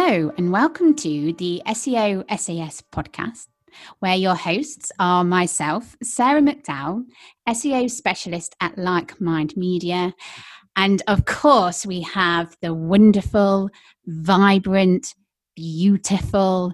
[0.00, 3.48] Hello, and welcome to the SEO SAS podcast,
[3.98, 7.02] where your hosts are myself, Sarah McDowell,
[7.48, 10.14] SEO specialist at Like Mind Media.
[10.76, 13.70] And of course, we have the wonderful,
[14.06, 15.16] vibrant,
[15.56, 16.72] beautiful,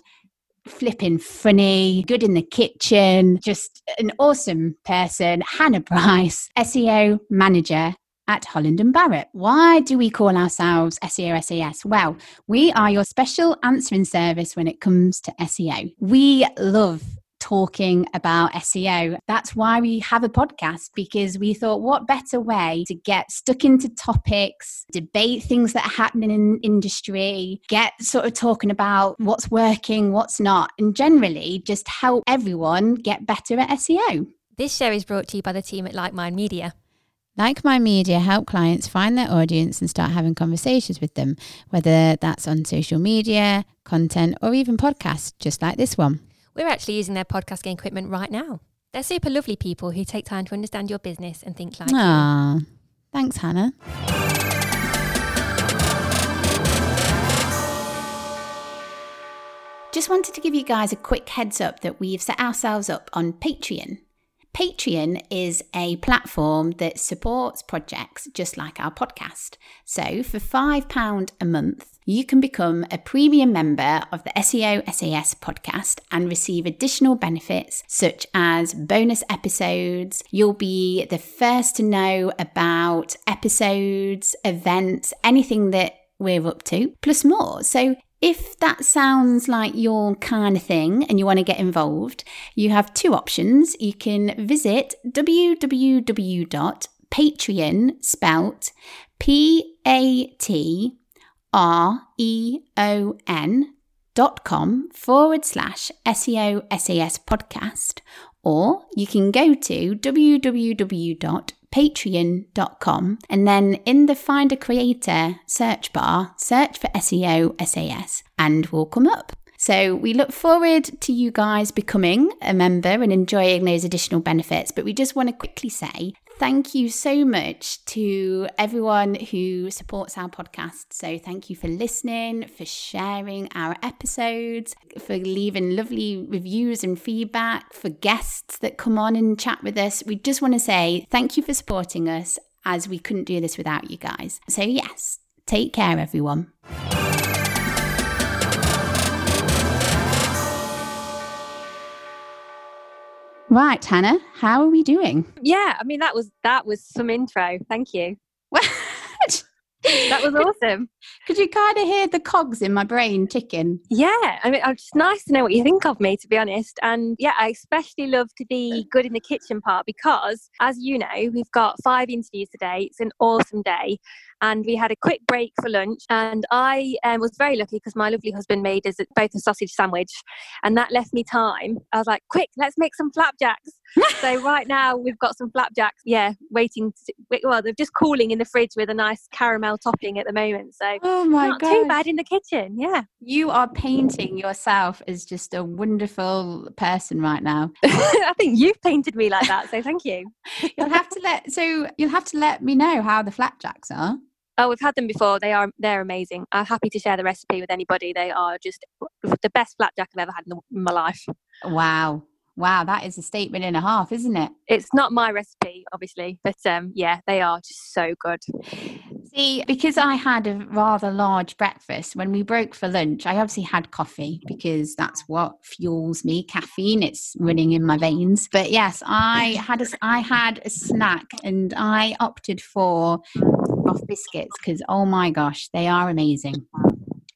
[0.68, 7.95] flipping funny, good in the kitchen, just an awesome person, Hannah Bryce, SEO manager
[8.28, 9.28] at Holland and Barrett.
[9.33, 11.84] Why do we call ourselves SEO SAS?
[11.84, 15.95] Well, we are your special answering service when it comes to SEO.
[15.98, 17.02] We love
[17.45, 19.18] talking about SEO.
[19.29, 23.66] That's why we have a podcast because we thought, what better way to get stuck
[23.66, 29.51] into topics, debate things that are happening in industry, get sort of talking about what's
[29.51, 34.27] working, what's not, and generally just help everyone get better at SEO.
[34.56, 36.74] This show is brought to you by the team at Like Mind Media.
[37.37, 41.37] Like Mind Media help clients find their audience and start having conversations with them,
[41.71, 46.21] whether that's on social media, content, or even podcasts, just like this one.
[46.55, 48.60] We're actually using their podcasting equipment right now.
[48.93, 52.60] They're super lovely people who take time to understand your business and think like Aww.
[52.60, 52.66] you.
[53.12, 53.73] Thanks, Hannah.
[59.90, 63.10] Just wanted to give you guys a quick heads up that we've set ourselves up
[63.12, 63.99] on Patreon.
[64.55, 69.56] Patreon is a platform that supports projects just like our podcast.
[69.84, 75.34] So, for £5 a month, you can become a premium member of the SEO SAS
[75.34, 80.22] podcast and receive additional benefits such as bonus episodes.
[80.31, 87.25] You'll be the first to know about episodes, events, anything that we're up to, plus
[87.25, 87.65] more.
[87.65, 92.25] So if that sounds like your kind of thing and you want to get involved,
[92.55, 93.77] you have two options.
[93.78, 95.62] You can visit www.patreon
[98.03, 98.73] spelt
[99.19, 100.97] P A T
[101.53, 103.75] R E O N
[104.15, 108.01] dot com forward slash SEO SAS podcast,
[108.43, 115.93] or you can go to www patreon.com and then in the find a creator search
[115.93, 119.33] bar, search for SEO SAS and we'll come up.
[119.65, 124.71] So we look forward to you guys becoming a member and enjoying those additional benefits.
[124.71, 130.19] But we just want to quickly say Thank you so much to everyone who supports
[130.19, 130.87] our podcast.
[130.91, 137.73] So, thank you for listening, for sharing our episodes, for leaving lovely reviews and feedback,
[137.73, 140.03] for guests that come on and chat with us.
[140.05, 143.57] We just want to say thank you for supporting us as we couldn't do this
[143.57, 144.41] without you guys.
[144.47, 146.53] So, yes, take care, everyone.
[153.54, 155.25] Right, Hannah, how are we doing?
[155.41, 157.60] Yeah, I mean that was that was some intro.
[157.69, 158.16] Thank you.
[158.53, 160.88] that was awesome.
[161.26, 163.81] Could you kind of hear the cogs in my brain ticking?
[163.91, 166.78] Yeah, I mean, it's nice to know what you think of me, to be honest.
[166.82, 170.98] And yeah, I especially love to be good in the kitchen part because, as you
[170.98, 172.88] know, we've got five interviews today.
[172.91, 173.98] It's an awesome day,
[174.42, 176.00] and we had a quick break for lunch.
[176.10, 179.72] And I um, was very lucky because my lovely husband made us both a sausage
[179.72, 180.12] sandwich,
[180.62, 181.78] and that left me time.
[181.92, 183.71] I was like, quick, let's make some flapjacks.
[184.21, 186.92] so right now we've got some flapjacks, yeah, waiting.
[187.06, 190.32] To, well, they're just cooling in the fridge with a nice caramel topping at the
[190.32, 190.75] moment.
[190.75, 192.78] So oh my not too bad in the kitchen.
[192.78, 197.72] Yeah, you are painting yourself as just a wonderful person right now.
[197.84, 200.31] I think you've painted me like that, so thank you.
[200.78, 204.16] you'll have to let so you'll have to let me know how the flapjacks are.
[204.56, 205.41] Oh, we've had them before.
[205.41, 206.47] They are they're amazing.
[206.53, 208.12] I'm happy to share the recipe with anybody.
[208.12, 208.84] They are just
[209.22, 211.25] the best flapjack I've ever had in my life.
[211.65, 212.25] Wow.
[212.56, 214.53] Wow, that is a statement and a half, isn't it?
[214.69, 218.41] It's not my recipe, obviously, but um, yeah, they are just so good.
[219.34, 223.65] See, because I had a rather large breakfast, when we broke for lunch, I obviously
[223.65, 226.45] had coffee because that's what fuels me.
[226.45, 228.48] Caffeine, it's running in my veins.
[228.53, 233.22] But yes, I had a, I had a snack and I opted for
[233.89, 236.66] off biscuits because oh my gosh, they are amazing.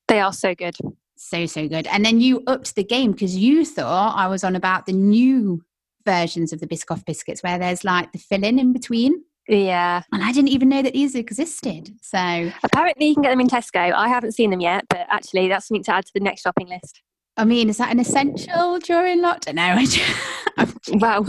[0.07, 0.77] They are so good
[1.21, 4.55] so so good and then you upped the game because you thought i was on
[4.55, 5.61] about the new
[6.05, 10.33] versions of the biscoff biscuits where there's like the filling in between yeah and i
[10.33, 14.09] didn't even know that these existed so apparently you can get them in tesco i
[14.09, 17.03] haven't seen them yet but actually that's something to add to the next shopping list
[17.37, 20.67] i mean is that an essential during lockdown no
[20.99, 21.25] wow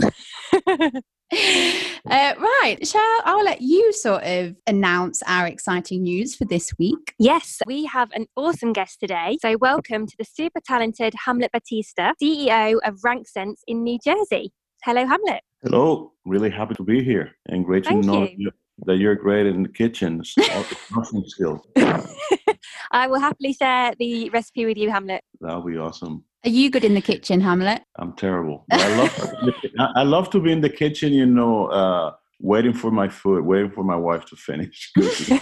[1.32, 7.14] Uh, right, Shall I'll let you sort of announce our exciting news for this week.
[7.20, 9.38] Yes, we have an awesome guest today.
[9.40, 14.50] So, welcome to the super talented Hamlet Batista, CEO of RankSense in New Jersey.
[14.82, 15.42] Hello, Hamlet.
[15.62, 18.50] Hello, really happy to be here and great Thank to know you.
[18.86, 20.24] that you're great in the kitchen,
[21.26, 21.60] skills.
[22.90, 25.22] I will happily share the recipe with you, Hamlet.
[25.38, 26.24] That'll be awesome.
[26.44, 27.82] Are you good in the kitchen, Hamlet?
[27.96, 28.64] I'm terrible.
[28.72, 29.52] I love
[29.96, 33.70] I love to be in the kitchen, you know, uh, waiting for my food, waiting
[33.70, 35.40] for my wife to finish cooking.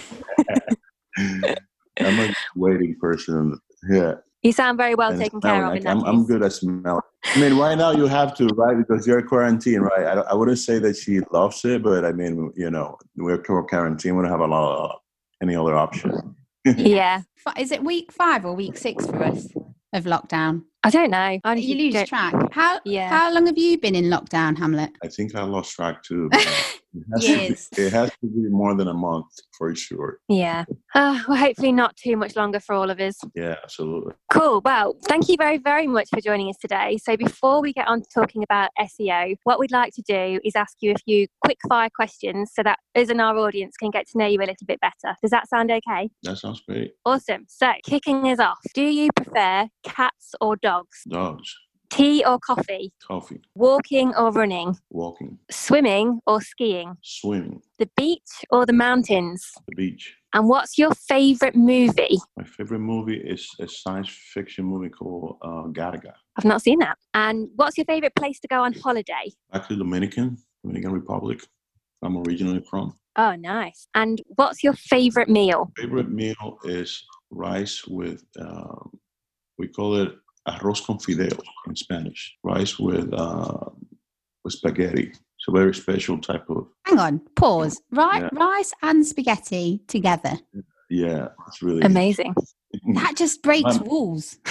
[2.01, 3.57] I'm a waiting person.
[3.89, 4.15] Yeah.
[4.41, 6.07] You sound very well And taken care of in that I'm, case.
[6.07, 7.01] I'm good at smell.
[7.25, 8.77] I mean, right now you have to, right?
[8.77, 10.05] Because you're quarantined, right?
[10.05, 14.15] I, I wouldn't say that she loves it, but I mean, you know, we're quarantined.
[14.15, 14.99] We don't have a lot of
[15.41, 16.35] any other option.
[16.65, 17.21] yeah.
[17.57, 19.47] Is it week five or week six for us
[19.93, 20.63] of lockdown?
[20.83, 21.17] I don't know.
[21.17, 22.33] I honestly You lose don't- track.
[22.53, 23.09] How Yeah.
[23.09, 24.91] how long have you been in lockdown, Hamlet?
[25.03, 26.29] I think I lost track too.
[26.93, 27.69] It has, Yes.
[27.69, 29.27] to be, it has to be more than a month
[29.57, 30.19] for sure.
[30.27, 30.65] Yeah.
[30.95, 33.19] Uh, well, hopefully not too much longer for all of us.
[33.35, 34.13] Yeah, absolutely.
[34.33, 34.61] Cool.
[34.65, 36.97] Well, thank you very, very much for joining us today.
[36.97, 40.55] So, before we get on to talking about SEO, what we'd like to do is
[40.55, 44.07] ask you a few quick fire questions so that us and our audience can get
[44.09, 45.15] to know you a little bit better.
[45.21, 46.09] Does that sound okay?
[46.23, 46.91] That sounds great.
[47.05, 47.45] Awesome.
[47.47, 51.01] So, kicking us off, do you prefer cats or dogs?
[51.07, 51.53] Dogs,
[51.89, 52.91] Tea or coffee?
[53.05, 54.75] coffee, Walking or running?
[54.89, 56.95] walking, Swimming or skiing?
[57.01, 59.43] swimming, The beach or the mountains?
[59.67, 60.15] the beach.
[60.33, 62.19] And what's your favourite movie?
[62.37, 66.13] My favorite movie is a science fiction movie called uh, Gattaca.
[66.37, 66.97] I've not seen that.
[67.15, 69.31] And what's your favourite place to go on holiday?
[69.51, 71.41] Actually, Dominican, Dominican Republic.
[72.03, 72.93] I'm originally from.
[73.15, 73.87] Oh, nice.
[73.95, 75.71] And what's your favourite meal?
[75.75, 78.91] Favorite meal is rice with, um,
[79.57, 80.13] we call it
[80.47, 82.35] arroz con fideos in Spanish.
[82.43, 83.65] Rice with, uh,
[84.43, 85.09] with spaghetti.
[85.11, 87.81] It's a very special type of, Hang on, pause.
[87.91, 88.29] Right, Yeah.
[88.33, 90.33] rice and spaghetti together.
[90.89, 92.33] yeah, it's really Amazing.
[92.93, 94.37] That just breaks walls.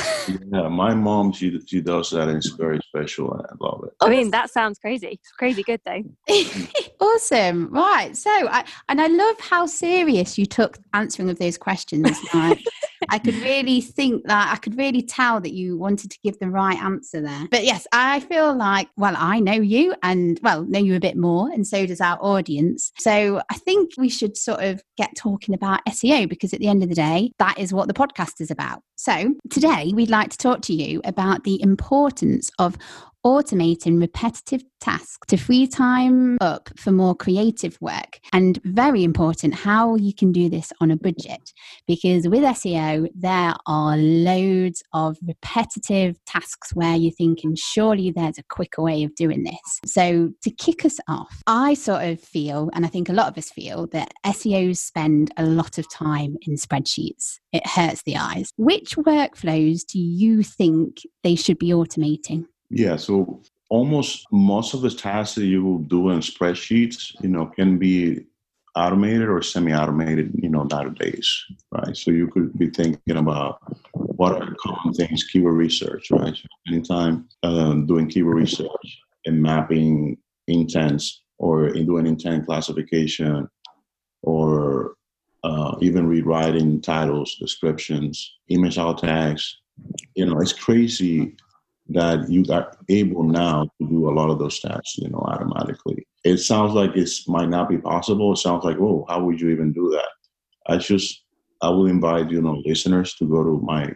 [0.52, 3.94] Yeah, my mom, she, she does that and it's very special and I love it.
[4.02, 5.06] I mean, that sounds crazy.
[5.22, 6.02] It's crazy good though.
[7.00, 7.70] awesome.
[7.72, 8.14] Right.
[8.14, 12.10] So, I, and I love how serious you took answering of those questions.
[12.34, 12.62] Like,
[13.08, 16.50] I could really think that I could really tell that you wanted to give the
[16.50, 17.46] right answer there.
[17.50, 21.16] But yes, I feel like, well, I know you and, well, know you a bit
[21.16, 22.92] more, and so does our audience.
[22.98, 26.82] So I think we should sort of get talking about SEO because at the end
[26.82, 28.82] of the day, that is what the podcast is about.
[28.96, 32.76] So today, we'd like to talk to you about the importance of
[33.24, 38.18] automating repetitive tasks to free time up for more creative work.
[38.32, 41.52] And very important, how you can do this on a budget.
[41.86, 48.44] Because with SEO, there are loads of repetitive tasks where you're thinking, surely there's a
[48.44, 49.80] quicker way of doing this.
[49.84, 53.38] So to kick us off, I sort of feel, and I think a lot of
[53.38, 57.38] us feel, that SEOs spend a lot of time in spreadsheets.
[57.52, 58.52] It hurts the eyes.
[58.56, 62.46] Which workflows do you think they should be automating?
[62.70, 67.46] Yeah, so almost most of the tasks that you will do in spreadsheets, you know,
[67.46, 68.24] can be
[68.76, 71.96] automated or semi-automated, you know, nowadays, right?
[71.96, 73.58] So you could be thinking about
[73.92, 76.36] what are common things, keyword research, right?
[76.68, 83.48] Anytime um, doing keyword research and mapping intents or in doing intent classification
[84.22, 84.94] or
[85.44, 89.58] uh, even rewriting titles, descriptions, image alt tags,
[90.14, 91.34] you know, it's crazy
[91.90, 96.06] that you are able now to do a lot of those tasks, you know, automatically.
[96.24, 98.32] It sounds like it might not be possible.
[98.32, 100.08] It sounds like, oh, how would you even do that?
[100.66, 101.22] I just,
[101.62, 103.94] I will invite, you know, listeners to go to my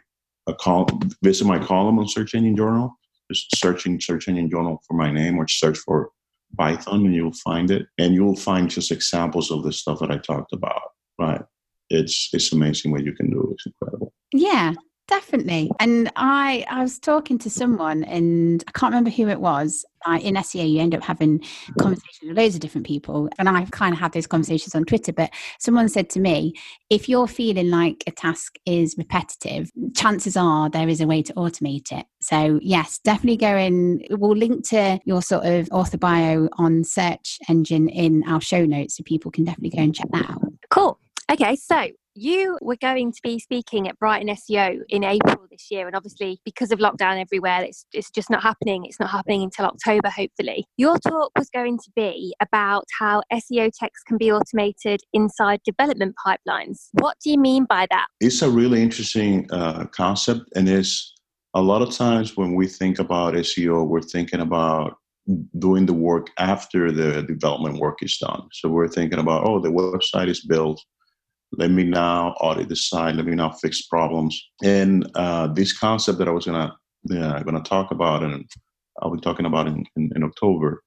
[0.49, 0.89] a col-
[1.23, 2.99] visit my column on Search Engine Journal.
[3.31, 6.11] Just searching Search Engine Journal for my name or search for
[6.57, 7.87] Python and you'll find it.
[7.99, 10.83] And you'll find just examples of the stuff that I talked about.
[11.19, 11.43] Right.
[11.91, 13.51] It's it's amazing what you can do.
[13.53, 14.13] It's incredible.
[14.33, 14.73] Yeah,
[15.09, 15.71] definitely.
[15.81, 19.85] And I I was talking to someone and I can't remember who it was.
[20.05, 21.39] Uh, in SEO, you end up having
[21.79, 23.29] conversations with loads of different people.
[23.39, 25.13] And I've kind of had those conversations on Twitter.
[25.13, 25.31] But
[25.61, 26.55] someone said to me,
[26.91, 31.33] if you're feeling like a task is repetitive, chances are there is a way to
[31.35, 32.05] automate it.
[32.21, 34.03] So, yes, definitely go in.
[34.11, 38.97] We'll link to your sort of author bio on search engine in our show notes
[38.97, 40.43] so people can definitely go and check that out.
[40.69, 40.99] Cool.
[41.31, 45.87] Okay, so you were going to be speaking at Brighton SEO in April this year,
[45.87, 48.85] and obviously because of lockdown everywhere, it's it's just not happening.
[48.85, 50.67] It's not happening until October, hopefully.
[50.77, 56.15] Your talk was going to be about how SEO text can be automated inside development
[56.27, 56.89] pipelines.
[56.93, 58.07] What do you mean by that?
[58.21, 61.13] it's a really interesting uh, concept and it's
[61.55, 64.97] a lot of times when we think about seo we're thinking about
[65.59, 69.69] doing the work after the development work is done so we're thinking about oh the
[69.69, 70.81] website is built
[71.53, 73.15] let me now audit the site.
[73.15, 74.43] Let me now fix problems.
[74.63, 78.49] And uh, this concept that i was gonna yeah, gonna talk about and
[79.01, 80.83] i'll be talking about in, in, in october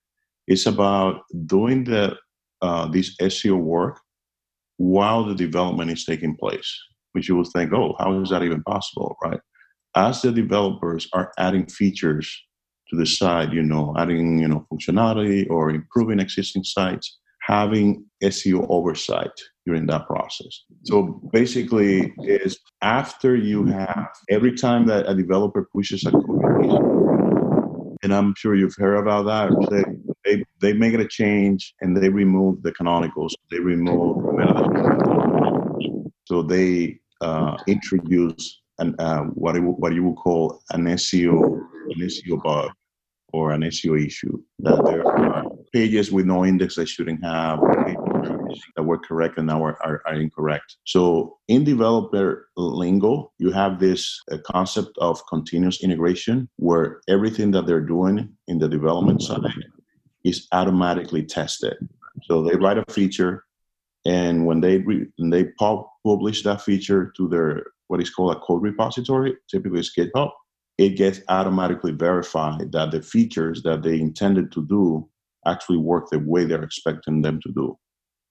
[0.47, 2.15] is about doing the
[2.61, 3.99] uh, this seo work
[4.77, 6.71] while the development is taking place
[7.15, 9.39] which you will think, oh, how is that even possible, right?
[9.95, 12.29] As the developers are adding features
[12.89, 18.67] to the site, you know, adding, you know, functionality or improving existing sites, having SEO
[18.69, 19.31] oversight
[19.65, 20.63] during that process.
[20.83, 26.95] So basically, is after you have every time that a developer pushes a code,
[28.03, 29.49] and I'm sure you've heard about that.
[29.71, 33.31] They, they, they make it a change and they remove the canonicals.
[33.49, 34.17] They remove
[36.25, 42.01] so they uh, introduce an, uh, what, it, what you would call an SEO an
[42.01, 42.71] SEO bug
[43.31, 45.43] or an SEO issue that there are
[45.73, 47.59] pages with no index that shouldn't have
[48.75, 50.77] that were correct and now are, are, are incorrect.
[50.85, 57.65] So in developer lingo, you have this uh, concept of continuous integration where everything that
[57.65, 59.39] they're doing in the development side
[60.23, 61.75] is automatically tested.
[62.23, 63.45] So they write a feature,
[64.05, 68.63] and when they re- they publish that feature to their what is called a code
[68.63, 70.31] repository, typically it's GitHub,
[70.77, 75.07] it gets automatically verified that the features that they intended to do
[75.45, 77.77] actually work the way they're expecting them to do.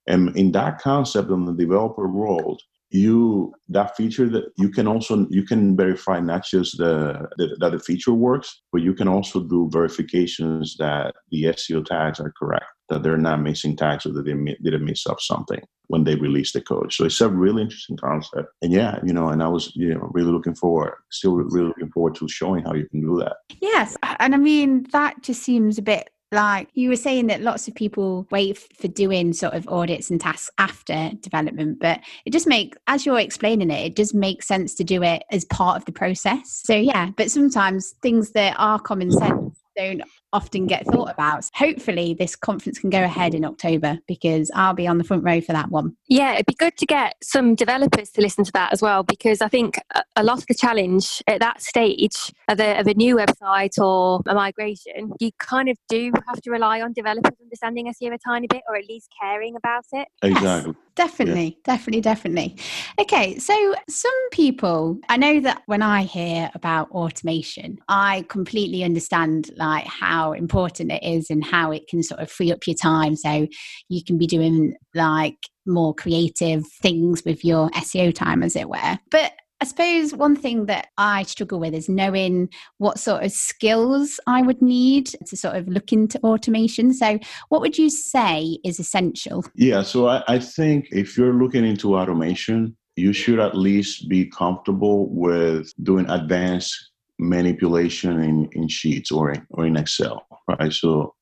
[0.06, 2.62] And in that concept on the developer world,
[2.94, 7.72] you that feature that you can also you can verify not just the, the, that
[7.72, 12.66] the feature works, but you can also do verifications that the SEO tags are correct,
[12.90, 14.32] that they're not missing tags or that they
[14.62, 16.92] didn't miss up something when they release the code.
[16.92, 18.48] So it's a really interesting concept.
[18.62, 21.90] And yeah, you know, and I was you know really looking forward, still really looking
[21.90, 23.36] forward to showing how you can do that.
[23.60, 27.68] Yes, and I mean that just seems a bit like you were saying that lots
[27.68, 32.46] of people wait for doing sort of audits and tasks after development but it just
[32.46, 35.84] make as you're explaining it it does make sense to do it as part of
[35.84, 36.62] the process.
[36.64, 40.02] So yeah but sometimes things that are common sense don't
[40.34, 41.48] often get thought about.
[41.54, 45.40] Hopefully, this conference can go ahead in October because I'll be on the front row
[45.40, 45.96] for that one.
[46.08, 49.40] Yeah, it'd be good to get some developers to listen to that as well because
[49.40, 49.78] I think
[50.16, 54.20] a lot of the challenge at that stage of a, of a new website or
[54.26, 58.46] a migration, you kind of do have to rely on developers understanding SEO a tiny
[58.48, 60.08] bit or at least caring about it.
[60.22, 60.72] Exactly.
[60.72, 61.62] Yes, definitely, yeah.
[61.64, 62.56] definitely, definitely.
[63.00, 69.50] Okay, so some people, I know that when I hear about automation, I completely understand
[69.56, 72.76] like how how important it is and how it can sort of free up your
[72.76, 73.46] time so
[73.88, 78.98] you can be doing like more creative things with your SEO time, as it were.
[79.10, 84.18] But I suppose one thing that I struggle with is knowing what sort of skills
[84.26, 86.92] I would need to sort of look into automation.
[86.92, 89.44] So, what would you say is essential?
[89.54, 94.26] Yeah, so I, I think if you're looking into automation, you should at least be
[94.26, 100.72] comfortable with doing advanced manipulation in, in sheets or in, or in Excel, right?
[100.72, 101.14] So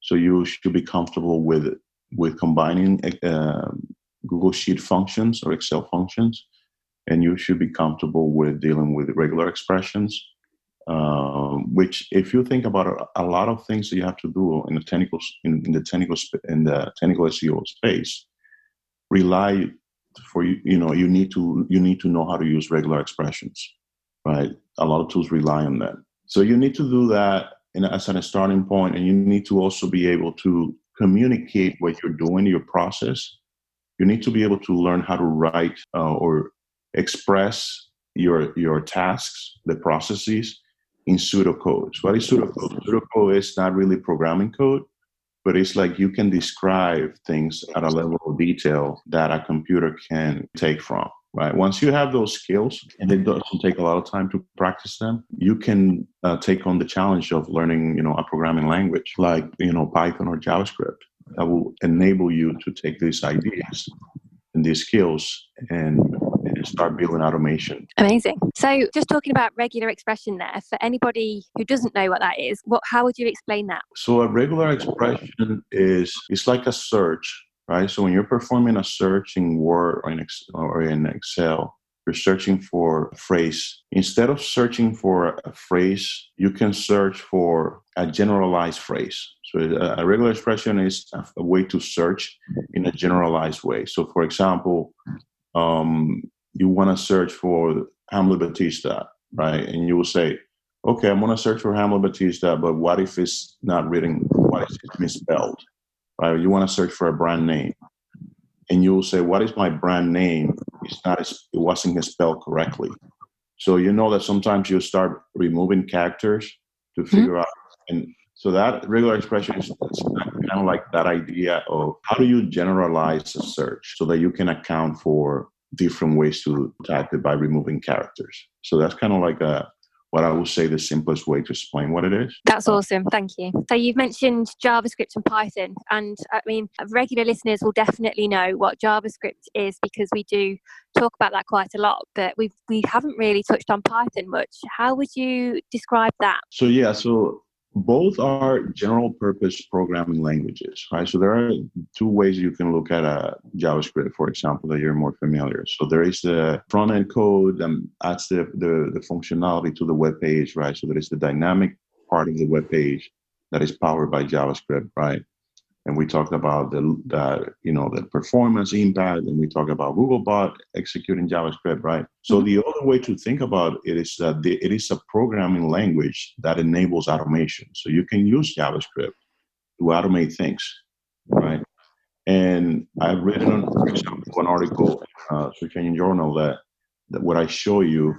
[0.00, 1.66] so you should be comfortable with
[2.16, 3.70] with combining uh,
[4.26, 6.46] Google Sheet functions or Excel functions,
[7.08, 10.12] and you should be comfortable with dealing with regular expressions.
[10.86, 14.62] Um, which, if you think about a, lot of things that you have to do
[14.68, 16.16] in the technical in, in the technical
[16.50, 18.26] in the technical SEO space,
[19.10, 19.70] rely
[20.30, 20.60] for you.
[20.62, 23.58] You know, you need to you need to know how to use regular expressions
[24.24, 24.50] right?
[24.78, 25.94] A lot of tools rely on that.
[26.26, 29.60] So you need to do that in, as a starting point, and you need to
[29.60, 33.36] also be able to communicate what you're doing, your process.
[33.98, 36.50] You need to be able to learn how to write uh, or
[36.94, 40.60] express your your tasks, the processes
[41.06, 41.92] in pseudocode.
[42.02, 42.80] What is pseudocode?
[42.84, 44.82] Pseudocode is not really programming code,
[45.44, 49.96] but it's like you can describe things at a level of detail that a computer
[50.08, 51.54] can take from right?
[51.54, 54.98] Once you have those skills, and it doesn't take a lot of time to practice
[54.98, 59.12] them, you can uh, take on the challenge of learning, you know, a programming language
[59.18, 61.02] like you know Python or JavaScript
[61.36, 63.88] that will enable you to take these ideas
[64.54, 65.98] and these skills and,
[66.44, 67.88] and start building automation.
[67.96, 68.38] Amazing.
[68.54, 72.60] So, just talking about regular expression there, for anybody who doesn't know what that is,
[72.64, 73.82] what how would you explain that?
[73.96, 77.90] So, a regular expression is it's like a search right?
[77.90, 81.74] So when you're performing a search in Word or in, or in Excel,
[82.06, 83.82] you're searching for a phrase.
[83.92, 89.26] Instead of searching for a phrase, you can search for a generalized phrase.
[89.44, 92.36] So a regular expression is a way to search
[92.74, 93.86] in a generalized way.
[93.86, 94.92] So for example,
[95.54, 99.66] um, you want to search for Hamlet Batista, right?
[99.66, 100.38] And you will say,
[100.86, 104.64] okay, I'm going to search for Hamlet Batista, but what if it's not written, what
[104.64, 105.58] if it's misspelled?
[106.20, 106.38] Right?
[106.38, 107.74] You want to search for a brand name,
[108.70, 111.20] and you'll say, "What is my brand name?" It's not.
[111.20, 112.90] It wasn't spelled correctly.
[113.58, 116.50] So you know that sometimes you start removing characters
[116.96, 117.16] to mm-hmm.
[117.16, 117.40] figure mm-hmm.
[117.40, 117.46] out,
[117.88, 122.48] and so that regular expression is kind of like that idea of how do you
[122.50, 127.32] generalize a search so that you can account for different ways to type it by
[127.32, 128.46] removing characters.
[128.62, 129.70] So that's kind of like a
[130.14, 132.38] what I will say the simplest way to explain what it is.
[132.44, 133.04] That's uh, awesome.
[133.06, 133.50] Thank you.
[133.68, 138.78] So you've mentioned JavaScript and Python, and I mean, regular listeners will definitely know what
[138.78, 140.56] JavaScript is because we do
[140.96, 144.54] talk about that quite a lot, but we we haven't really touched on Python much.
[144.70, 146.42] How would you describe that?
[146.50, 147.42] So yeah, so
[147.74, 151.08] both are general purpose programming languages, right?
[151.08, 151.52] So there are
[151.96, 155.64] two ways you can look at a JavaScript, for example, that you're more familiar.
[155.66, 159.94] So there is the front end code that adds the, the, the functionality to the
[159.94, 160.76] web page, right?
[160.76, 161.76] So there is the dynamic
[162.08, 163.10] part of the web page
[163.50, 165.22] that is powered by JavaScript, right?
[165.86, 169.96] And we talked about the, the you know the performance impact and we talked about
[169.96, 172.06] googlebot executing javascript right?
[172.22, 172.46] So mm-hmm.
[172.46, 176.34] the other way to think about it is that the, it is a programming language
[176.38, 177.68] that enables automation.
[177.74, 179.12] So you can use javascript
[179.78, 180.62] to automate things
[181.28, 181.62] right?
[182.26, 186.56] And i've written for example an article uh search engine journal that
[187.10, 188.14] that what i show you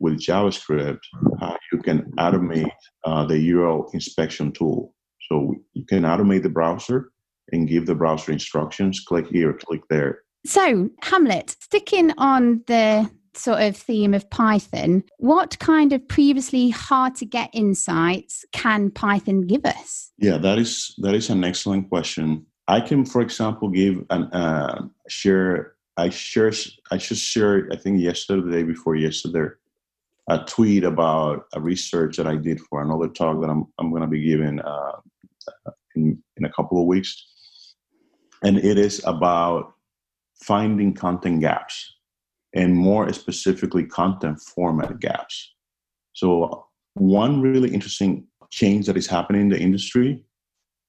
[0.00, 0.98] with javascript
[1.40, 2.70] how you can automate
[3.04, 4.92] uh, the url inspection tool
[5.28, 7.10] so you can automate the browser
[7.52, 10.22] and give the browser instructions click here, click there.
[10.46, 17.14] So, Hamlet, sticking on the sort of theme of Python, what kind of previously hard
[17.16, 20.10] to get insights can Python give us?
[20.18, 22.46] Yeah, that is that is an excellent question.
[22.66, 25.74] I can, for example, give an uh, share.
[25.96, 26.52] I share.
[26.90, 27.72] I just shared.
[27.72, 29.48] I think yesterday, the day before yesterday,
[30.28, 34.02] a tweet about a research that I did for another talk that I'm I'm going
[34.02, 34.92] to be giving uh,
[35.96, 37.26] in, in a couple of weeks.
[38.42, 39.74] And it is about
[40.42, 41.94] finding content gaps
[42.54, 45.54] and more specifically content format gaps.
[46.12, 50.24] So, one really interesting change that is happening in the industry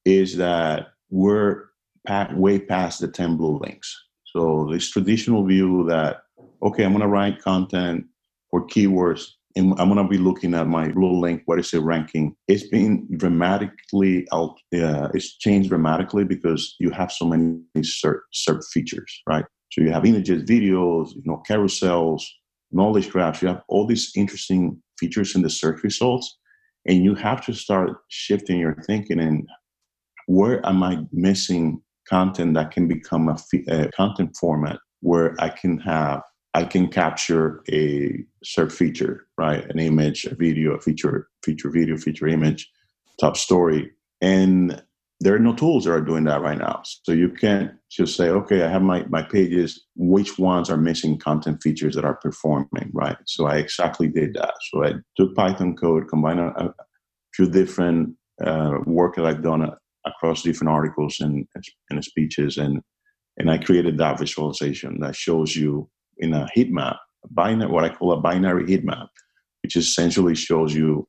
[0.05, 1.65] is that we're
[2.33, 3.95] way past the 10 blue links.
[4.33, 6.23] So, this traditional view that,
[6.63, 8.05] okay, I'm going to write content
[8.49, 11.41] for keywords and I'm going to be looking at my blue link.
[11.45, 12.35] What is it ranking?
[12.47, 14.57] It's been dramatically out.
[14.73, 18.21] Uh, it's changed dramatically because you have so many search,
[18.71, 19.45] features, right?
[19.71, 22.23] So you have images, videos, you know, carousels,
[22.71, 23.41] knowledge graphs.
[23.41, 26.37] You have all these interesting features in the search results,
[26.85, 29.47] and you have to start shifting your thinking and
[30.27, 35.79] where am I missing content that can become a, a content format where I can
[35.79, 36.21] have
[36.53, 39.69] I can capture a search feature, right?
[39.69, 42.69] An image, a video, a feature, feature video, feature image,
[43.19, 43.91] top story.
[44.21, 44.81] And
[45.21, 46.81] there are no tools that are doing that right now.
[47.03, 51.19] So you can't just say, okay, I have my, my pages, which ones are missing
[51.19, 53.17] content features that are performing, right?
[53.25, 54.53] So I exactly did that.
[54.71, 56.73] So I took Python code, combined a,
[57.35, 61.47] few different uh, work that I've done uh, across different articles and,
[61.89, 62.81] and speeches, and,
[63.37, 66.97] and I created that visualization that shows you in a heat map,
[67.31, 69.07] binary, what I call a binary heat map,
[69.63, 71.07] which essentially shows you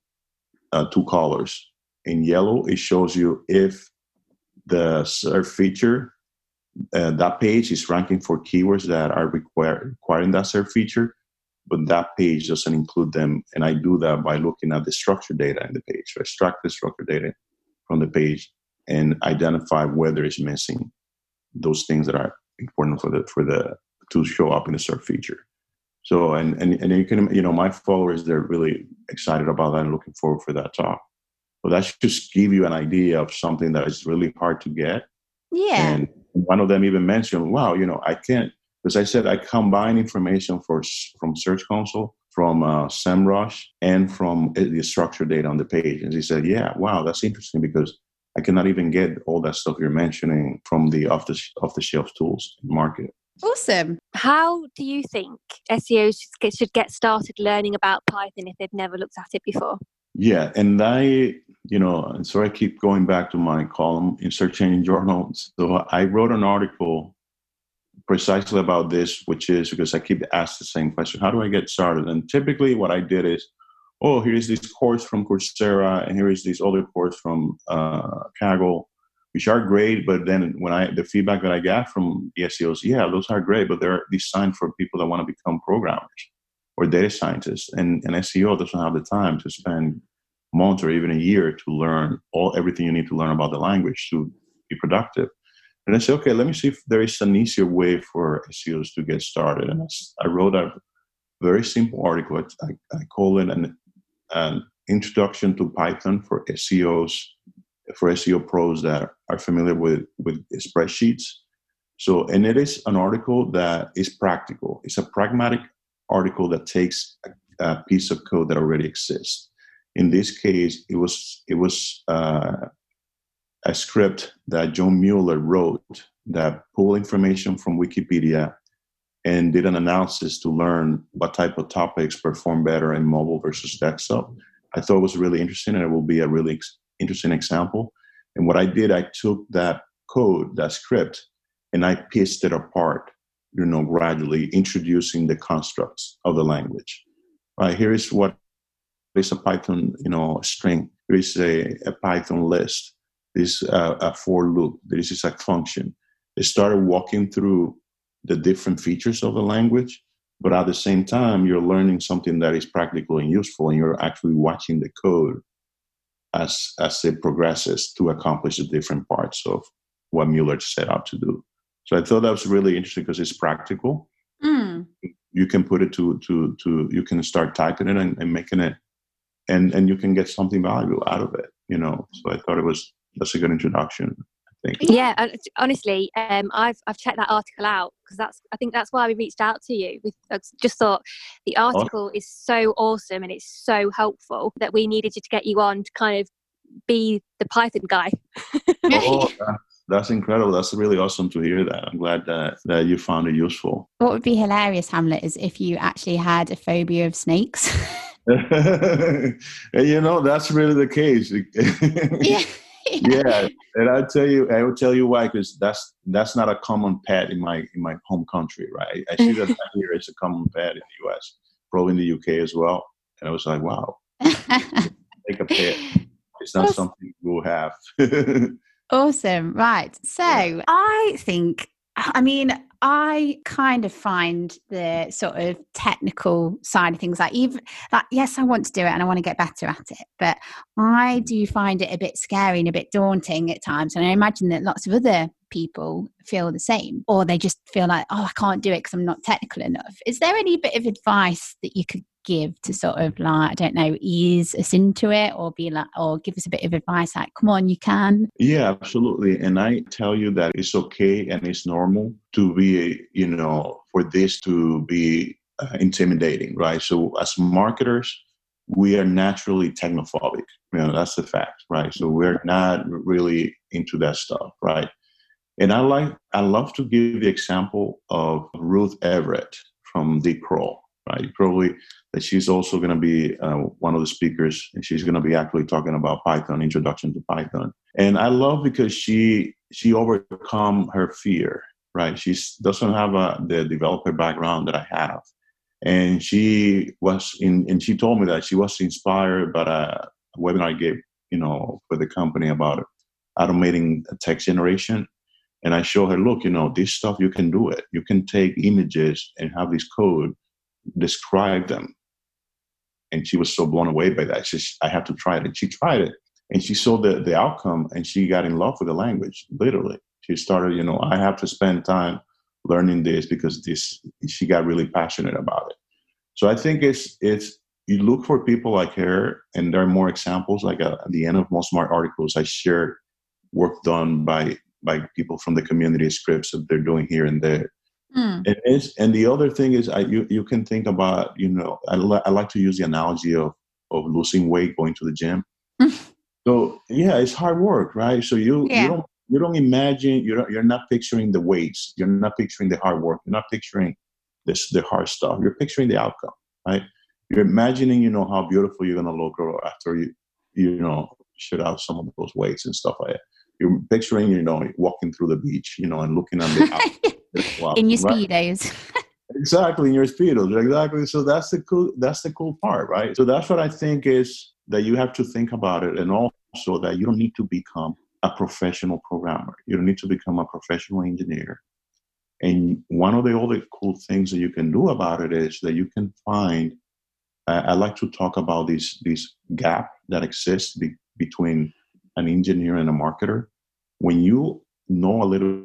[0.73, 1.69] uh, two colors.
[2.05, 3.91] In yellow, it shows you if
[4.67, 6.15] the search feature,
[6.95, 11.15] uh, that page is ranking for keywords that are require, requiring that search feature,
[11.67, 13.43] but that page doesn't include them.
[13.55, 16.05] And I do that by looking at the structured data in the page.
[16.07, 17.35] So I extract the structured data
[17.87, 18.51] from the page
[18.89, 20.91] and identify whether it's missing
[21.55, 23.77] those things that are important for the for the
[24.11, 25.47] to show up in the search feature.
[26.03, 29.83] So and and and you can you know my followers they're really excited about that
[29.83, 31.01] and looking forward for that talk.
[31.63, 34.71] But that should just give you an idea of something that is really hard to
[34.71, 35.03] get.
[35.53, 35.95] Yeah.
[35.95, 39.37] And one of them even mentioned, "Wow, you know, I can't." Because I said I
[39.37, 40.83] combine information for
[41.19, 46.03] from Search Console, from uh, SEMrush, and from the structured data on the page.
[46.03, 47.99] And he said, "Yeah, wow, that's interesting because
[48.39, 51.83] I cannot even get all that stuff you're mentioning from the off the off the
[51.83, 53.99] shelf tools market." Awesome.
[54.15, 55.39] How do you think
[55.71, 56.19] SEOs
[56.57, 59.79] should get started learning about Python if they've never looked at it before?
[60.15, 64.31] Yeah, and I, you know, and so I keep going back to my column in
[64.31, 65.31] Search Engine Journal.
[65.59, 67.15] So I wrote an article
[68.07, 71.49] precisely about this, which is because I keep asked the same question: How do I
[71.49, 72.09] get started?
[72.09, 73.47] And typically, what I did is,
[74.03, 78.25] oh, here is this course from Coursera, and here is this other course from uh,
[78.43, 78.85] Kaggle,
[79.33, 80.07] which are great.
[80.07, 83.41] But then when I the feedback that I got from the SEOs, yeah, those are
[83.41, 86.09] great, but they're designed for people that want to become programmers
[86.77, 87.73] or data scientists.
[87.73, 90.01] And an SEO doesn't have the time to spend
[90.53, 93.59] months or even a year to learn all everything you need to learn about the
[93.59, 94.31] language to
[94.69, 95.29] be productive.
[95.87, 98.95] And I said, okay, let me see if there is an easier way for SEOs
[98.95, 99.71] to get started.
[99.71, 99.89] And
[100.23, 100.73] I wrote a
[101.43, 102.43] very simple article.
[102.63, 103.77] I, I call it an,
[104.33, 107.23] an introduction to Python for SEOs
[107.97, 111.25] for SEO pros that are familiar with, with spreadsheets.
[111.99, 114.81] So, and it is an article that is practical.
[114.85, 115.61] It's a pragmatic
[116.09, 117.31] article that takes a,
[117.65, 119.51] a piece of code that already exists.
[119.97, 122.69] In this case, it was it was uh,
[123.67, 125.83] a script that John Mueller wrote
[126.27, 128.55] that pulled information from Wikipedia
[129.25, 133.79] and did an analysis to learn what type of topics perform better in mobile versus
[133.79, 134.33] desktop.
[134.75, 136.55] I thought it was really interesting, and it will be a really
[137.01, 137.93] interesting example.
[138.37, 141.27] And what I did, I took that code, that script,
[141.73, 143.11] and I pieced it apart,
[143.53, 147.05] you know, gradually introducing the constructs of the language.
[147.59, 148.37] Right here is what
[149.15, 150.91] is a Python, you know, string.
[151.09, 152.95] There is a, a Python list.
[153.35, 154.81] This uh, a for loop.
[154.85, 155.95] This is a function.
[156.37, 157.77] They started walking through
[158.25, 160.03] the different features of the language,
[160.41, 164.03] but at the same time, you're learning something that is practical and useful, and you're
[164.03, 165.41] actually watching the code
[166.35, 169.63] as as it progresses to accomplish the different parts of
[170.11, 171.45] what Mueller set out to do.
[171.85, 174.09] So I thought that was really interesting because it's practical.
[174.45, 174.87] Mm.
[175.33, 178.61] You can put it to to to you can start typing it and, and making
[178.61, 178.75] it,
[179.49, 181.51] and and you can get something valuable out of it.
[181.69, 184.17] You know, so I thought it was that's a good introduction
[184.65, 184.79] think.
[184.81, 185.15] Yeah,
[185.57, 189.15] honestly, um, I've I've checked that article out because that's I think that's why we
[189.15, 190.01] reached out to you.
[190.05, 190.13] We
[190.61, 191.03] just thought
[191.47, 192.17] the article oh.
[192.17, 195.85] is so awesome and it's so helpful that we needed you to get you on
[195.85, 196.29] to kind of
[196.87, 198.11] be the Python guy.
[198.85, 199.29] oh,
[199.89, 200.53] that's incredible.
[200.53, 201.89] That's really awesome to hear that.
[201.89, 203.91] I'm glad that, that you found it useful.
[203.99, 207.77] What would be hilarious, Hamlet, is if you actually had a phobia of snakes.
[208.29, 211.33] you know, that's really the case.
[212.21, 212.43] yeah
[212.91, 216.57] yeah, and I'll tell you, I will tell you why, because that's that's not a
[216.57, 219.05] common pet in my in my home country, right?
[219.11, 221.37] I see that here it's a common pet in the U.S.,
[221.71, 222.41] probably in the U.K.
[222.41, 222.85] as well.
[223.21, 225.77] And I was like, wow, take a pet.
[226.41, 227.73] It's not something we'll have.
[228.91, 229.99] awesome, right?
[230.07, 230.63] So yeah.
[230.67, 232.51] I think, I mean,
[232.83, 237.61] I kind of find the sort of technical side of things like even
[237.93, 240.07] like yes, I want to do it and I want to get better at it,
[240.19, 240.39] but
[240.79, 241.25] I mm.
[241.25, 243.97] do find it a bit scary and a bit daunting at times.
[243.97, 247.87] And I imagine that lots of other people feel the same, or they just feel
[247.87, 249.97] like, oh, I can't do it because I'm not technical enough.
[250.07, 253.55] Is there any bit of advice that you could give to sort of like I
[253.55, 256.73] don't know ease us into it or be like or give us a bit of
[256.73, 258.29] advice like come on you can.
[258.39, 259.39] Yeah absolutely.
[259.39, 264.05] And I tell you that it's okay and it's normal to be you know for
[264.05, 266.83] this to be uh, intimidating right?
[266.83, 268.25] So as marketers
[268.69, 271.93] we are naturally technophobic you know that's the fact right?
[271.95, 274.89] So we're not really into that stuff right?
[275.59, 279.55] And I like I love to give the example of Ruth Everett
[279.93, 280.80] from Deep Crawl
[281.11, 281.33] right?
[281.35, 281.75] Probably
[282.13, 285.21] that she's also going to be uh, one of the speakers, and she's going to
[285.21, 287.73] be actually talking about Python, introduction to Python.
[287.97, 291.63] And I love because she she overcome her fear,
[291.95, 292.19] right?
[292.19, 295.21] She doesn't have a, the developer background that I have,
[295.85, 300.63] and she was in, and she told me that she was inspired by a webinar
[300.63, 302.85] I gave, you know, for the company about
[303.39, 305.07] automating text generation.
[305.63, 307.85] And I show her, look, you know, this stuff you can do it.
[307.93, 310.33] You can take images and have this code
[311.01, 311.95] describe them.
[313.13, 314.47] And she was so blown away by that.
[314.47, 315.45] She I have to try it.
[315.45, 316.13] And she tried it.
[316.53, 319.99] And she saw the, the outcome and she got in love with the language, literally.
[320.23, 322.21] She started, you know, I have to spend time
[322.65, 325.77] learning this because this she got really passionate about it.
[326.35, 330.09] So I think it's it's you look for people like her, and there are more
[330.09, 330.63] examples.
[330.63, 332.99] Like uh, at the end of most of my articles, I share
[333.53, 337.73] work done by by people from the community scripts that they're doing here and there.
[338.17, 338.43] Mm.
[338.47, 341.79] And, it's, and the other thing is, I, you, you can think about, you know,
[341.89, 343.53] I, li- I like to use the analogy of,
[343.91, 345.45] of losing weight, going to the gym.
[346.47, 348.23] so yeah, it's hard work, right?
[348.23, 348.83] So you, yeah.
[348.83, 352.69] you don't you don't imagine you don't, you're not picturing the weights, you're not picturing
[352.69, 353.95] the hard work, you're not picturing
[354.45, 355.39] this the hard stuff.
[355.41, 356.33] You're picturing the outcome,
[356.67, 356.83] right?
[357.29, 360.13] You're imagining, you know, how beautiful you're gonna look after you,
[360.55, 363.21] you know, shoot out some of those weights and stuff like that.
[363.61, 367.91] You're picturing, you know, walking through the beach, you know, and looking at the in
[367.91, 368.75] your speedos.
[369.35, 370.59] exactly in your speedos.
[370.61, 371.07] Exactly.
[371.07, 371.93] So that's the cool.
[371.99, 373.17] That's the cool part, right?
[373.17, 376.79] So that's what I think is that you have to think about it, and also
[376.79, 379.55] that you don't need to become a professional programmer.
[379.67, 381.61] You don't need to become a professional engineer.
[382.43, 385.75] And one of the other cool things that you can do about it is that
[385.75, 386.75] you can find.
[387.47, 391.73] Uh, I like to talk about this this gap that exists be, between
[392.17, 393.47] an engineer and a marketer.
[394.01, 395.65] When you know a little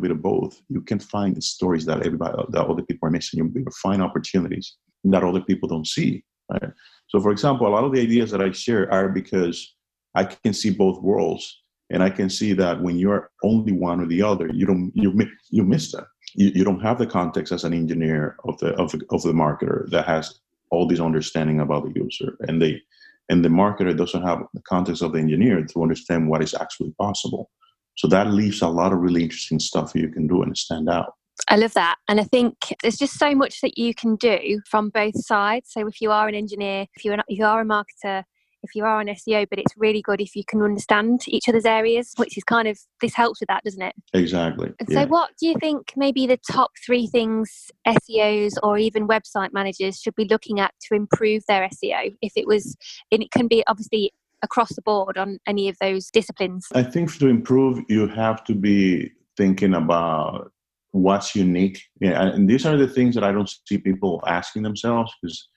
[0.00, 3.38] bit of both, you can find the stories that everybody that other people are missing.
[3.54, 6.24] You find opportunities that other people don't see.
[6.50, 6.70] Right?
[7.08, 9.74] So, for example, a lot of the ideas that I share are because
[10.14, 11.62] I can see both worlds,
[11.92, 15.12] And I can see that when you're only one or the other, you don't you
[15.50, 16.06] you miss that.
[16.34, 19.32] You, you don't have the context as an engineer of the of the of the
[19.32, 22.80] marketer that has all this understanding about the user, and they
[23.32, 26.92] and the marketer doesn't have the context of the engineer to understand what is actually
[27.00, 27.50] possible.
[27.96, 31.14] So that leaves a lot of really interesting stuff you can do and stand out.
[31.48, 31.96] I love that.
[32.08, 35.70] And I think there's just so much that you can do from both sides.
[35.72, 38.24] So if you are an engineer, if you're, if you are a marketer,
[38.62, 41.64] if you are an SEO, but it's really good if you can understand each other's
[41.64, 43.94] areas, which is kind of this helps with that, doesn't it?
[44.14, 44.72] Exactly.
[44.78, 49.52] And so, what do you think maybe the top three things SEOs or even website
[49.52, 52.16] managers should be looking at to improve their SEO?
[52.22, 52.76] If it was,
[53.10, 56.66] and it can be obviously across the board on any of those disciplines.
[56.74, 60.52] I think to improve, you have to be thinking about
[60.90, 61.82] what's unique.
[62.00, 65.48] Yeah, and these are the things that I don't see people asking themselves because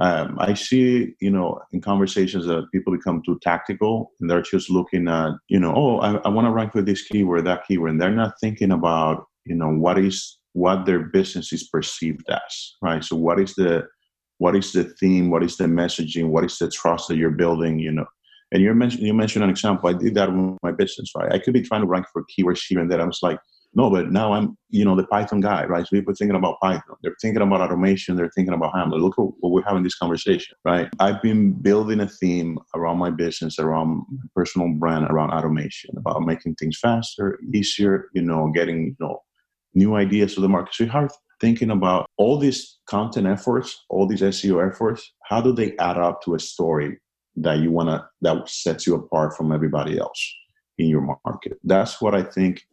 [0.00, 4.68] um, I see, you know, in conversations that people become too tactical and they're just
[4.68, 7.92] looking at, you know, oh, I, I want to rank for this keyword, that keyword,
[7.92, 12.74] and they're not thinking about, you know, what is what their business is perceived as,
[12.82, 13.04] right?
[13.04, 13.86] So what is the
[14.38, 15.30] what is the theme?
[15.30, 16.28] What is the messaging?
[16.28, 17.78] What is the trust that you're building?
[17.78, 18.06] You know,
[18.50, 19.88] and you mentioned you mentioned an example.
[19.90, 21.32] I did that with my business, right?
[21.32, 23.00] I could be trying to rank for keywords here and there.
[23.00, 23.38] I was like,
[23.76, 25.84] no, but now I'm, you know, the Python guy, right?
[25.84, 26.96] So people are thinking about Python.
[27.02, 28.14] They're thinking about automation.
[28.14, 29.00] They're thinking about Hamlet.
[29.00, 30.88] Look at what we're having this conversation, right?
[31.00, 36.22] I've been building a theme around my business, around my personal brand, around automation, about
[36.22, 39.22] making things faster, easier, you know, getting, you know,
[39.74, 40.74] new ideas to the market.
[40.74, 41.10] So you have
[41.40, 46.22] thinking about all these content efforts, all these SEO efforts, how do they add up
[46.22, 46.98] to a story
[47.36, 50.34] that you want to, that sets you apart from everybody else
[50.78, 51.58] in your market?
[51.64, 52.64] That's what I think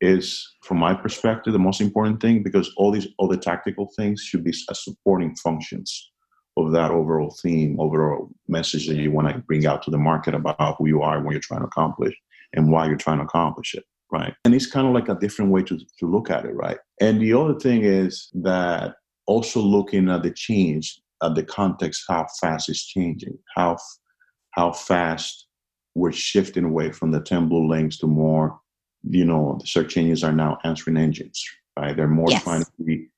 [0.00, 4.44] is from my perspective the most important thing because all these other tactical things should
[4.44, 6.10] be as supporting functions
[6.56, 10.34] of that overall theme overall message that you want to bring out to the market
[10.34, 12.14] about who you are what you're trying to accomplish
[12.54, 14.34] and why you're trying to accomplish it right?
[14.44, 16.78] And it's kind of like a different way to, to look at it right?
[17.00, 22.26] And the other thing is that also looking at the change at the context how
[22.40, 23.76] fast it's changing how
[24.52, 25.46] how fast
[25.94, 28.58] we're shifting away from the 10 blue links to more
[29.08, 31.44] you know, the search engines are now answering engines,
[31.78, 31.96] right?
[31.96, 32.42] They're more yes.
[32.42, 33.08] trying to be,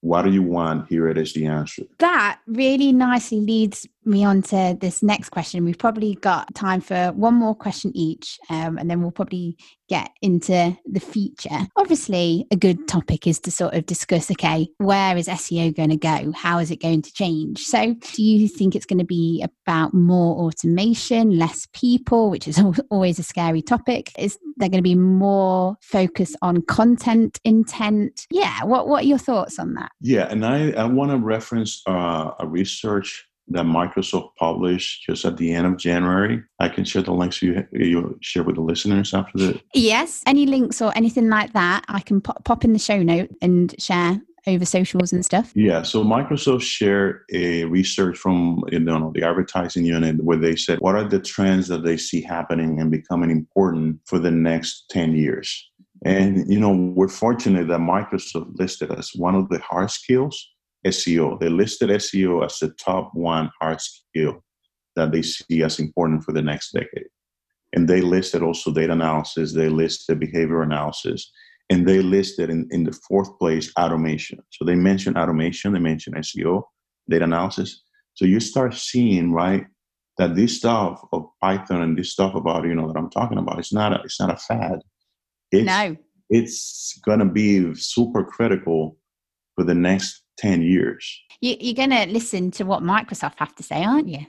[0.00, 0.88] what do you want?
[0.88, 1.82] Here it is the answer.
[1.98, 5.64] That really nicely leads me on to this next question.
[5.64, 9.56] We've probably got time for one more question each, um, and then we'll probably
[9.88, 11.66] get into the future.
[11.76, 15.96] Obviously, a good topic is to sort of discuss okay, where is SEO going to
[15.96, 16.32] go?
[16.32, 17.60] How is it going to change?
[17.60, 22.60] So, do you think it's going to be about more automation, less people, which is
[22.90, 24.12] always a scary topic?
[24.18, 28.26] Is there going to be more focus on content intent?
[28.30, 29.90] Yeah, what, what are your thoughts on that?
[30.00, 35.36] Yeah, and I, I want to reference uh, a research that Microsoft published just at
[35.36, 36.42] the end of January.
[36.58, 39.60] I can share the links you you share with the listeners after the.
[39.74, 43.30] Yes, any links or anything like that, I can pop, pop in the show note
[43.40, 45.52] and share over socials and stuff.
[45.54, 50.78] Yeah, so Microsoft shared a research from you know the advertising unit where they said
[50.80, 55.14] what are the trends that they see happening and becoming important for the next ten
[55.14, 55.70] years.
[56.04, 60.50] And you know we're fortunate that Microsoft listed as one of the hard skills
[60.86, 61.38] SEO.
[61.38, 64.42] They listed SEO as the top one hard skill
[64.96, 67.08] that they see as important for the next decade.
[67.74, 71.30] And they listed also data analysis, they listed behavior analysis,
[71.68, 74.38] and they listed in, in the fourth place automation.
[74.50, 76.62] So they mentioned automation, they mentioned SEO,
[77.08, 77.82] data analysis.
[78.14, 79.66] So you start seeing, right,
[80.16, 83.58] that this stuff of Python and this stuff about, you know, that I'm talking about,
[83.58, 84.80] it's not a, it's not a fad.
[85.52, 85.96] It's, no.
[86.30, 88.96] It's going to be super critical
[89.54, 91.20] for the next 10 years.
[91.40, 94.20] You, are going to listen to what Microsoft have to say, aren't you?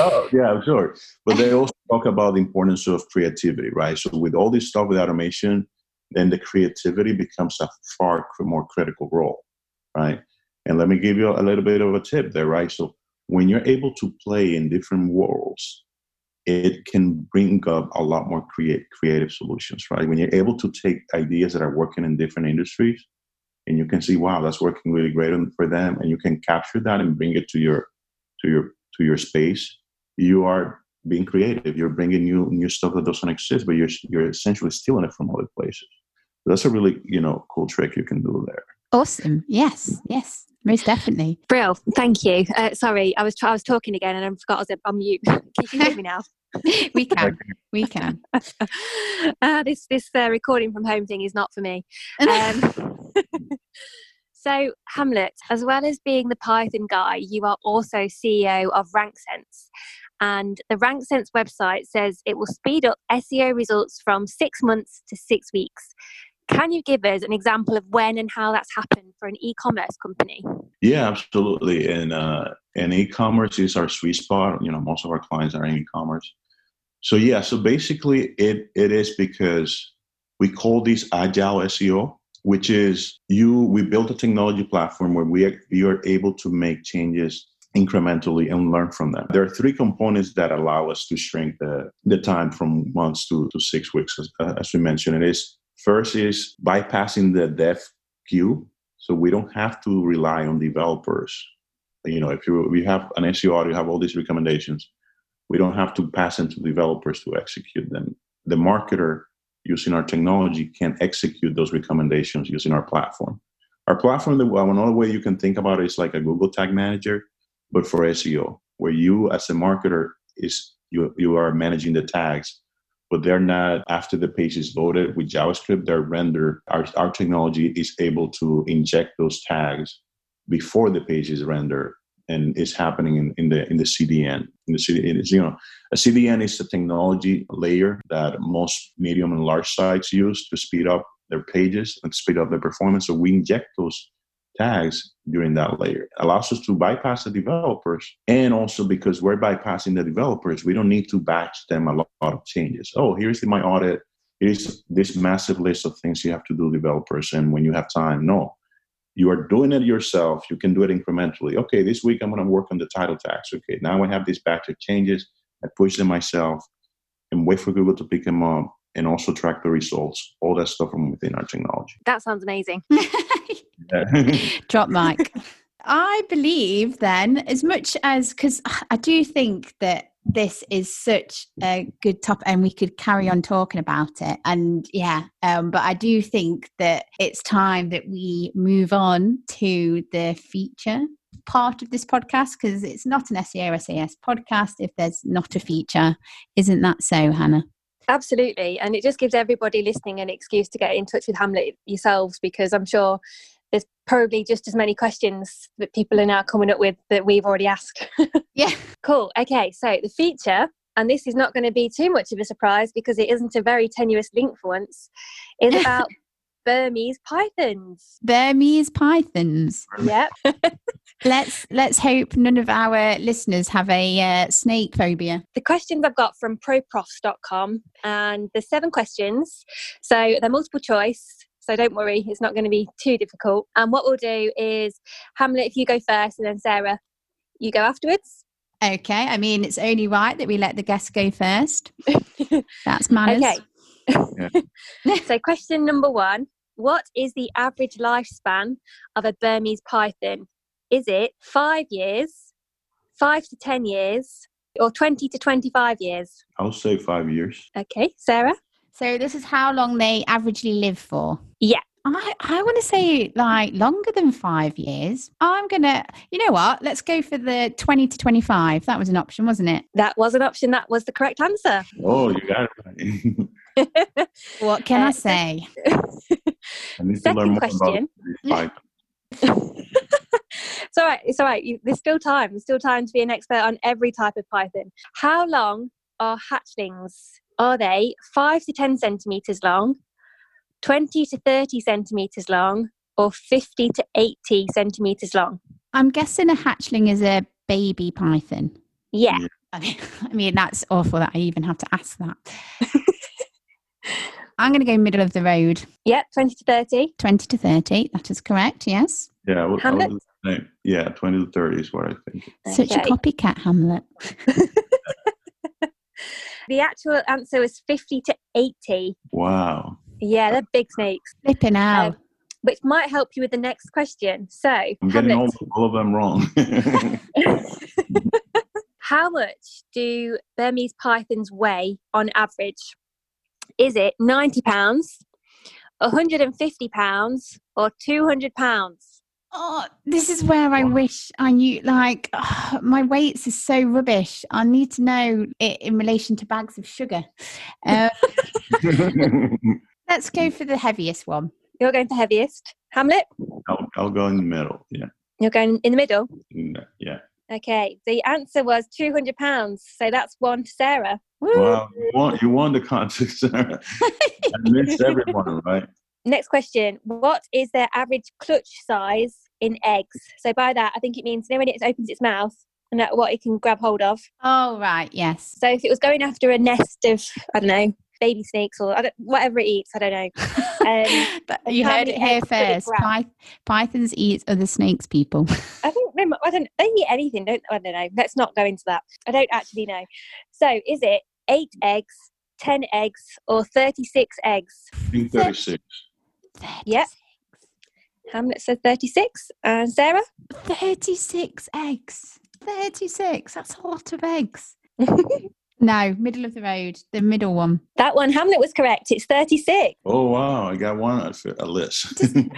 [0.00, 0.94] oh, yeah, sure.
[1.24, 3.96] But they also talk about the importance of creativity, right?
[3.96, 5.66] So with all this stuff with automation,
[6.12, 7.68] then the creativity becomes a
[7.98, 9.44] far more critical role,
[9.96, 10.20] right?
[10.66, 12.70] And let me give you a little bit of a tip there, right?
[12.70, 12.94] So
[13.28, 15.84] when you're able to play in different worlds,
[16.44, 20.08] it can bring up a lot more create, creative solutions, right?
[20.08, 23.04] When you're able to take ideas that are working in different industries
[23.66, 26.80] and you can see wow that's working really great for them and you can capture
[26.80, 27.88] that and bring it to your
[28.42, 28.62] to your
[28.96, 29.78] to your space.
[30.16, 31.76] You are being creative.
[31.76, 35.30] You're bringing new new stuff that doesn't exist but you're you're essentially stealing it from
[35.30, 35.88] other places.
[36.46, 38.64] That's a really you know cool trick you can do there.
[38.92, 39.44] Awesome.
[39.48, 40.44] Yes yes.
[40.64, 41.38] Most definitely.
[41.48, 42.44] Brill thank you.
[42.56, 45.20] Uh, sorry i was i was talking again and i forgot i was on mute.
[45.26, 46.20] Can you hear me now?
[46.94, 47.38] We can.
[47.72, 48.20] We can.
[49.42, 51.84] Uh, this this uh, recording from home thing is not for me.
[52.20, 53.05] Um,
[54.32, 59.68] so, Hamlet, as well as being the Python guy, you are also CEO of RankSense.
[60.20, 65.16] And the RankSense website says it will speed up SEO results from six months to
[65.16, 65.94] six weeks.
[66.48, 69.96] Can you give us an example of when and how that's happened for an e-commerce
[70.00, 70.42] company?
[70.80, 71.88] Yeah, absolutely.
[71.88, 74.62] And uh, and e-commerce is our sweet spot.
[74.62, 76.32] You know, most of our clients are in e-commerce.
[77.00, 79.92] So yeah, so basically, it it is because
[80.38, 83.62] we call this agile SEO, which is you.
[83.64, 87.44] We built a technology platform where we you are able to make changes
[87.76, 89.26] incrementally and learn from them.
[89.30, 93.48] There are three components that allow us to shrink the, the time from months to,
[93.52, 95.22] to six weeks, as, uh, as we mentioned.
[95.22, 97.80] It is First is bypassing the dev
[98.28, 98.66] queue.
[98.96, 101.32] So we don't have to rely on developers.
[102.04, 104.88] You know, if you we have an SEO, you have all these recommendations.
[105.48, 108.16] We don't have to pass them to developers to execute them.
[108.46, 109.22] The marketer
[109.68, 113.40] using our technology can execute those recommendations using our platform.
[113.86, 117.24] Our platform, another way you can think about it is like a Google Tag Manager,
[117.70, 122.60] but for SEO, where you as a marketer is you you are managing the tags
[123.10, 127.68] but they're not after the page is loaded with javascript they're rendered our, our technology
[127.68, 130.00] is able to inject those tags
[130.48, 131.94] before the page is rendered
[132.28, 135.56] and is happening in, in the in the cdn in the cdn is you know
[135.92, 140.86] a cdn is a technology layer that most medium and large sites use to speed
[140.86, 144.10] up their pages and speed up their performance so we inject those
[144.56, 146.08] tags during that layer.
[146.18, 148.16] Allows us to bypass the developers.
[148.26, 152.08] And also because we're bypassing the developers, we don't need to batch them a lot,
[152.22, 152.92] of changes.
[152.96, 154.00] Oh, here's my audit.
[154.40, 157.32] Here's this massive list of things you have to do, developers.
[157.32, 158.54] And when you have time, no.
[159.16, 160.44] You are doing it yourself.
[160.50, 161.56] You can do it incrementally.
[161.56, 163.48] Okay, this week I'm going to work on the title tags.
[163.52, 165.26] Okay, now I have this batch of changes.
[165.64, 166.62] I push them myself
[167.32, 170.36] and wait for Google to pick them up and also track the results.
[170.40, 171.94] All that stuff from within our technology.
[172.04, 172.82] That sounds amazing.
[174.68, 175.34] Drop mic.
[175.84, 181.90] I believe then, as much as because I do think that this is such a
[182.02, 184.38] good topic and we could carry on talking about it.
[184.44, 190.04] And yeah um, but i do think that it's time that we move on to
[190.12, 191.00] the feature
[191.46, 195.60] part of this podcast because it's not an seo sas podcast if there's not a
[195.60, 196.16] feature.
[196.56, 197.64] Isn't that so hannah?
[198.08, 201.76] Absolutely and it just gives everybody listening an excuse to get in touch with hamlet
[201.86, 203.20] yourselves because i'm sure
[203.72, 207.44] there's probably just as many questions that people are now coming up with that we've
[207.44, 208.08] already asked.
[208.56, 208.70] yeah.
[209.02, 209.30] Cool.
[209.38, 209.70] Okay.
[209.70, 212.90] So the feature, and this is not going to be too much of a surprise
[212.92, 215.10] because it isn't a very tenuous link for once,
[215.60, 216.08] is about
[216.64, 218.18] Burmese pythons.
[218.22, 219.86] Burmese pythons.
[220.02, 220.30] Yep.
[221.24, 225.44] let's let's hope none of our listeners have a uh, snake phobia.
[225.54, 229.64] The questions I've got from proprofs.com and the seven questions.
[230.02, 231.24] So they're multiple choice.
[231.60, 233.66] So don't worry, it's not going to be too difficult.
[233.76, 235.00] And what we'll do is,
[235.34, 237.00] Hamlet, if you go first, and then Sarah,
[237.58, 238.45] you go afterwards.
[238.82, 239.26] Okay.
[239.26, 241.92] I mean, it's only right that we let the guests go first.
[242.84, 243.42] That's manners.
[244.14, 244.62] Okay.
[245.24, 248.76] so, question number one What is the average lifespan
[249.16, 250.46] of a Burmese python?
[250.90, 252.52] Is it five years,
[253.18, 254.46] five to 10 years,
[254.78, 256.44] or 20 to 25 years?
[256.58, 257.70] I'll say five years.
[257.76, 258.14] Okay.
[258.16, 258.54] Sarah?
[258.92, 261.38] So this is how long they averagely live for.
[261.60, 261.80] Yeah.
[262.14, 265.30] I, I want to say like longer than five years.
[265.40, 266.82] I'm gonna, you know what?
[266.82, 268.86] Let's go for the 20 to 25.
[268.86, 269.84] That was an option, wasn't it?
[269.94, 270.70] That was an option.
[270.70, 271.84] That was the correct answer.
[272.04, 273.48] Oh, you got it.
[274.60, 275.66] what can uh, I say?
[275.88, 278.08] I need Second question.
[279.42, 279.42] it's
[280.98, 281.20] all right.
[281.24, 281.64] It's all right.
[281.64, 282.50] You, there's still time.
[282.50, 284.92] There's still time to be an expert on every type of Python.
[285.16, 285.90] How long
[286.20, 287.12] are hatchlings
[287.58, 289.96] are they 5 to 10 centimetres long,
[290.86, 295.58] 20 to 30 centimetres long, or 50 to 80 centimetres long?
[295.92, 298.70] I'm guessing a hatchling is a baby python.
[299.10, 299.38] Yeah.
[299.72, 299.96] I
[300.32, 302.36] mean, that's awful that I even have to ask that.
[304.58, 305.82] I'm going to go middle of the road.
[306.04, 307.14] Yep, 20 to 30.
[307.18, 309.30] 20 to 30, that is correct, yes.
[309.44, 312.48] Yeah, I would, I yeah, 20 to 30 is what I think.
[312.68, 313.00] Such okay.
[313.00, 314.04] a copycat, Hamlet.
[316.68, 319.16] The actual answer was 50 to 80.
[319.30, 319.98] Wow.
[320.20, 321.34] Yeah, they're big snakes.
[321.44, 322.08] Flipping out.
[322.08, 322.16] Um,
[322.62, 324.48] which might help you with the next question.
[324.50, 326.46] So, I'm getting all, all of them wrong.
[328.98, 332.96] How much do Burmese pythons weigh on average?
[333.78, 335.18] Is it 90 pounds,
[335.98, 339.22] 150 pounds, or 200 pounds?
[339.52, 341.80] Oh, this is where I wish I knew.
[341.82, 344.44] Like, oh, my weights is so rubbish.
[344.50, 347.24] I need to know it in relation to bags of sugar.
[347.86, 348.08] Uh,
[350.08, 351.50] let's go for the heaviest one.
[351.80, 353.24] You're going for heaviest, Hamlet.
[353.68, 354.86] I'll, I'll go in the middle.
[354.90, 355.06] Yeah.
[355.38, 356.28] You're going in the middle.
[356.98, 357.18] Yeah.
[357.52, 359.84] Okay, the answer was two hundred pounds.
[359.96, 361.20] So that's one to Sarah.
[361.40, 363.38] Wow, you won, you won the contest.
[363.40, 363.78] Sarah.
[364.02, 365.86] I missed everyone, right?
[366.24, 370.16] Next question: What is their average clutch size in eggs?
[370.38, 372.54] So by that, I think it means you know when it opens its mouth
[372.90, 374.20] and what it can grab hold of.
[374.42, 375.54] Oh, right, yes.
[375.60, 378.96] So if it was going after a nest of I don't know baby snakes or
[378.96, 380.30] I don't, whatever it eats, I don't know.
[380.86, 382.88] Um, you heard it here eggs it first.
[383.02, 383.30] Pyth-
[383.64, 385.46] pythons eat other snakes, people.
[385.84, 386.68] I think no, I don't.
[386.78, 387.78] They eat anything, don't I?
[387.78, 388.08] Don't know.
[388.16, 389.02] Let's not go into that.
[389.26, 390.04] I don't actually know.
[390.50, 392.14] So, is it eight eggs,
[392.58, 394.84] ten eggs, or thirty-six eggs?
[394.94, 395.82] I think 36.
[396.84, 397.06] Yep.
[398.32, 400.22] Hamlet said thirty-six, and Sarah.
[400.52, 402.38] 36 eggs.
[402.60, 403.54] 36.
[403.54, 404.76] That's a lot of eggs.
[405.78, 407.80] No, middle of the road, the middle one.
[407.96, 409.10] that one, Hamlet was correct.
[409.10, 409.94] It's thirty-six.
[410.06, 410.68] Oh, wow.
[410.68, 412.16] I got one at a list.
[412.18, 412.48] Doesn't